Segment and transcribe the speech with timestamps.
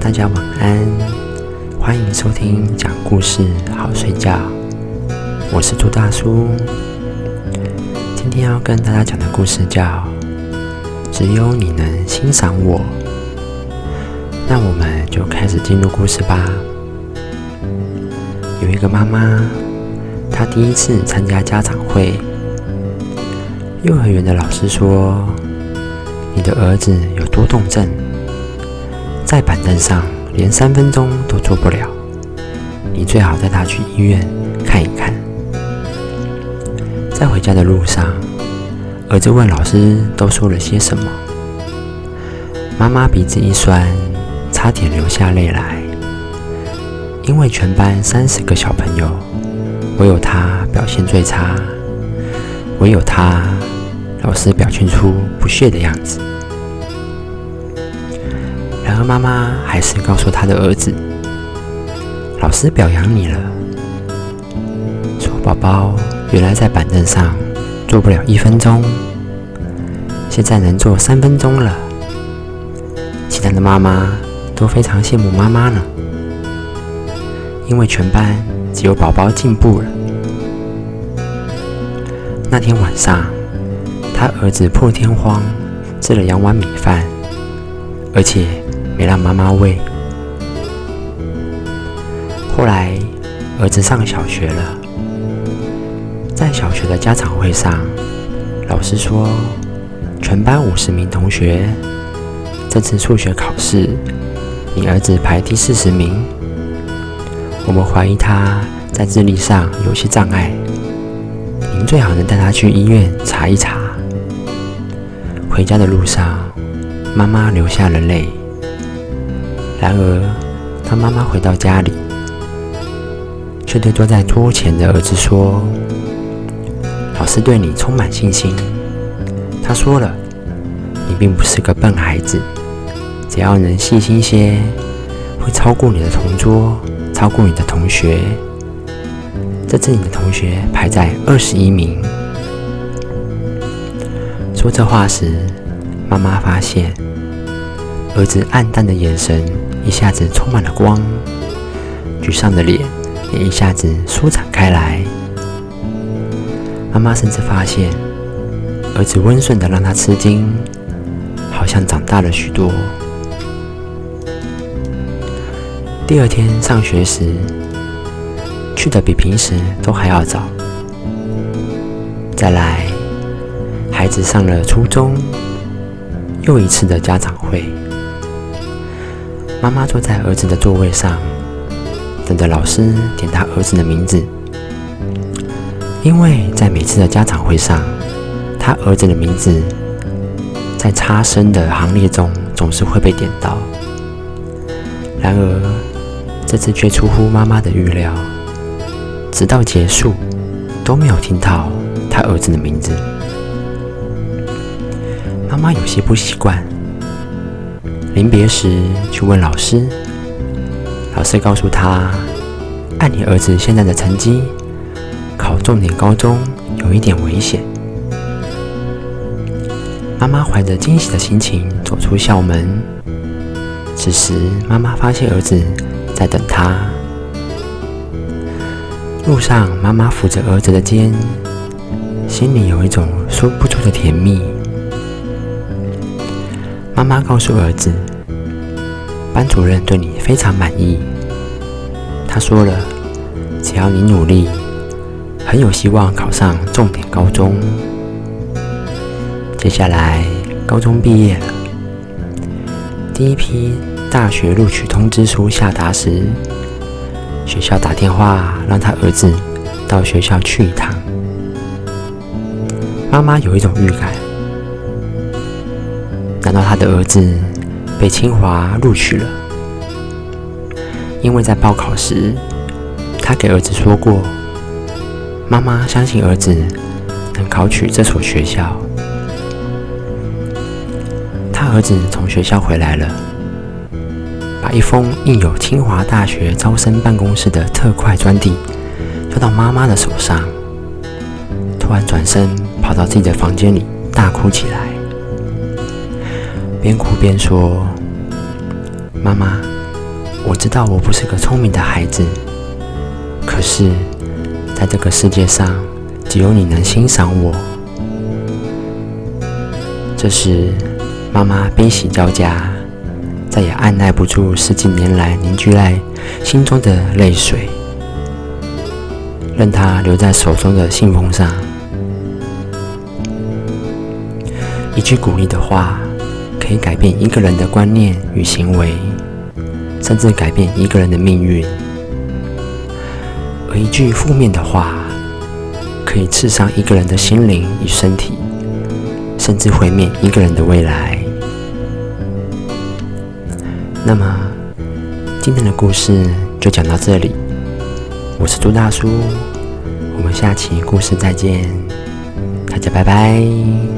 [0.00, 0.78] 大家晚安，
[1.78, 3.42] 欢迎收听讲故事
[3.76, 4.38] 好睡觉。
[5.52, 6.48] 我是朱大叔，
[8.16, 9.82] 今天要跟大家讲的故事叫
[11.12, 12.78] 《只有你能欣赏我》。
[14.48, 16.48] 那我们就开始进入故事吧。
[18.62, 19.40] 有一个妈妈，
[20.30, 22.18] 她第一次参加家长会，
[23.82, 25.22] 幼儿园的老师说
[26.34, 27.86] ：“你的儿子有多动症。”
[29.28, 31.86] 在板凳上连三分钟都坐不了，
[32.94, 34.26] 你最好带他去医院
[34.64, 35.12] 看一看。
[37.12, 38.06] 在回家的路上，
[39.06, 41.04] 儿子问老师都说了些什么。
[42.78, 43.86] 妈妈鼻子一酸，
[44.50, 45.76] 差点流下泪来，
[47.24, 49.10] 因为全班三十个小朋友，
[49.98, 51.54] 唯有他表现最差，
[52.78, 53.42] 唯有他，
[54.22, 56.18] 老师表现出不屑的样子。
[58.98, 60.92] 而，妈妈还是告诉他的儿子
[62.42, 63.38] ：“老师表扬你了，
[65.20, 65.94] 说宝宝
[66.32, 67.32] 原来在板凳上
[67.86, 68.82] 坐不了一分钟，
[70.28, 71.72] 现在能坐三分钟了。
[73.28, 74.12] 其他的妈妈
[74.56, 75.80] 都非常羡慕妈妈呢，
[77.68, 78.34] 因为全班
[78.74, 79.84] 只有宝宝进步了。
[82.50, 83.24] 那天晚上，
[84.12, 85.40] 他儿子破天荒
[86.00, 87.04] 吃了两碗米饭，
[88.12, 88.44] 而且。”
[88.98, 89.78] 没让妈妈喂。
[92.56, 92.98] 后来，
[93.60, 94.76] 儿子上小学了，
[96.34, 97.78] 在小学的家长会上，
[98.68, 99.28] 老师说，
[100.20, 101.68] 全班五十名同学，
[102.68, 103.88] 这次数学考试，
[104.74, 106.20] 你儿子排第四十名。
[107.68, 108.60] 我们怀疑他
[108.90, 110.50] 在智力上有些障碍，
[111.76, 113.78] 您最好能带他去医院查一查。
[115.48, 116.40] 回家的路上，
[117.14, 118.28] 妈妈流下了泪。
[119.80, 120.20] 然而，
[120.88, 121.92] 当妈妈回到家里，
[123.64, 125.62] 却对坐在桌前的儿子说
[127.20, 128.52] ：“老师对你充满信心。
[129.62, 130.12] 他说了，
[131.08, 132.40] 你并不是个笨孩子，
[133.28, 134.58] 只要能细心些，
[135.38, 136.76] 会超过你的同桌，
[137.14, 138.18] 超过你的同学。
[139.68, 142.02] 这次你的同学排在二十一名。”
[144.56, 145.36] 说这话时，
[146.08, 146.92] 妈妈发现
[148.16, 149.40] 儿子暗淡的眼神。
[149.88, 151.00] 一下子充满了光，
[152.20, 152.78] 沮丧的脸
[153.32, 155.00] 也一下子舒展开来。
[156.92, 157.90] 妈妈甚至发现，
[158.94, 160.46] 儿子温顺的让他吃惊，
[161.50, 162.70] 好像长大了许多。
[166.06, 167.32] 第二天上学时，
[168.76, 170.42] 去的比平时都还要早。
[172.36, 172.84] 再来，
[173.90, 175.14] 孩子上了初中，
[176.42, 177.64] 又一次的家长会。
[179.60, 181.18] 妈妈坐在儿子的座位上，
[182.24, 184.22] 等着老师点他儿子的名字。
[186.04, 187.82] 因为在每次的家长会上，
[188.58, 189.60] 他儿子的名字
[190.78, 193.58] 在差生的行列中总是会被点到。
[195.20, 195.60] 然而，
[196.46, 198.14] 这次却出乎妈妈的预料，
[199.32, 200.14] 直到结束
[200.84, 201.68] 都没有听到
[202.08, 202.92] 他儿子的名字。
[205.50, 206.64] 妈妈有些不习惯。
[208.18, 208.68] 临别时，
[209.12, 209.86] 去问老师。
[211.14, 212.10] 老师告诉他
[212.98, 214.42] ：“按你儿子现在的成绩，
[215.36, 216.36] 考重点高中
[216.78, 217.62] 有一点危险。”
[220.18, 222.82] 妈妈怀着惊喜的心情走出校门。
[223.94, 224.34] 此时，
[224.68, 225.62] 妈妈发现儿子
[226.12, 226.76] 在等她。
[229.28, 231.14] 路上，妈妈扶着儿子的肩，
[232.26, 234.42] 心里有一种说不出的甜蜜。
[236.96, 237.92] 妈妈告诉儿子。
[239.38, 240.98] 班主任对你非常满意。
[242.26, 242.76] 他说了，
[243.62, 244.48] 只要你努力，
[245.46, 247.54] 很有希望考上重点高中。
[249.56, 250.24] 接下来，
[250.66, 251.46] 高中毕业了，
[253.14, 253.74] 第一批
[254.10, 256.24] 大学录取通知书下达时，
[257.46, 259.32] 学校打电话让他儿子
[259.86, 260.92] 到学校去一趟。
[263.08, 264.12] 妈妈有一种预感，
[266.42, 267.24] 难道他的儿子？
[267.98, 269.26] 被清华录取了，
[271.20, 272.32] 因为在报考时，
[273.20, 274.22] 他给儿子说过
[275.50, 276.54] ：“妈妈相信儿子
[277.34, 278.76] 能考取这所学校。”
[281.52, 283.08] 他儿子从学校回来了，
[284.62, 288.54] 把一封印有清华大学招生办公室的特快专递
[289.28, 290.40] 交到妈妈的手上，
[291.80, 292.48] 突然转身
[292.80, 294.97] 跑到自己的房间里大哭起来。
[296.80, 297.84] 边哭边说
[299.20, 299.60] ：“妈妈，
[300.46, 302.24] 我知道我不是个聪明的孩子，
[303.44, 303.90] 可是，
[304.76, 305.74] 在这个世界上，
[306.28, 307.52] 只有你能欣赏我。
[310.16, 310.72] 这时，
[311.32, 312.70] 妈妈悲喜交加，
[313.50, 315.98] 再也按耐不住十几年来凝聚在
[316.44, 317.68] 心中的泪水，
[319.56, 321.52] 任它留在手中的信封上。
[324.94, 325.98] 一句鼓励的话，
[326.60, 328.92] 可以改变一个人的观念与行为。
[330.00, 331.66] 甚至改变一个人的命运，
[333.68, 334.94] 而一句负面的话，
[336.06, 338.34] 可以刺伤一个人的心灵与身体，
[339.36, 341.18] 甚至毁灭一个人的未来。
[344.06, 344.24] 那么，
[345.42, 346.24] 今天的故事
[346.60, 347.34] 就讲到这里。
[348.38, 349.08] 我是朱大叔，
[350.16, 351.68] 我们下期故事再见，
[352.70, 353.97] 大家拜拜。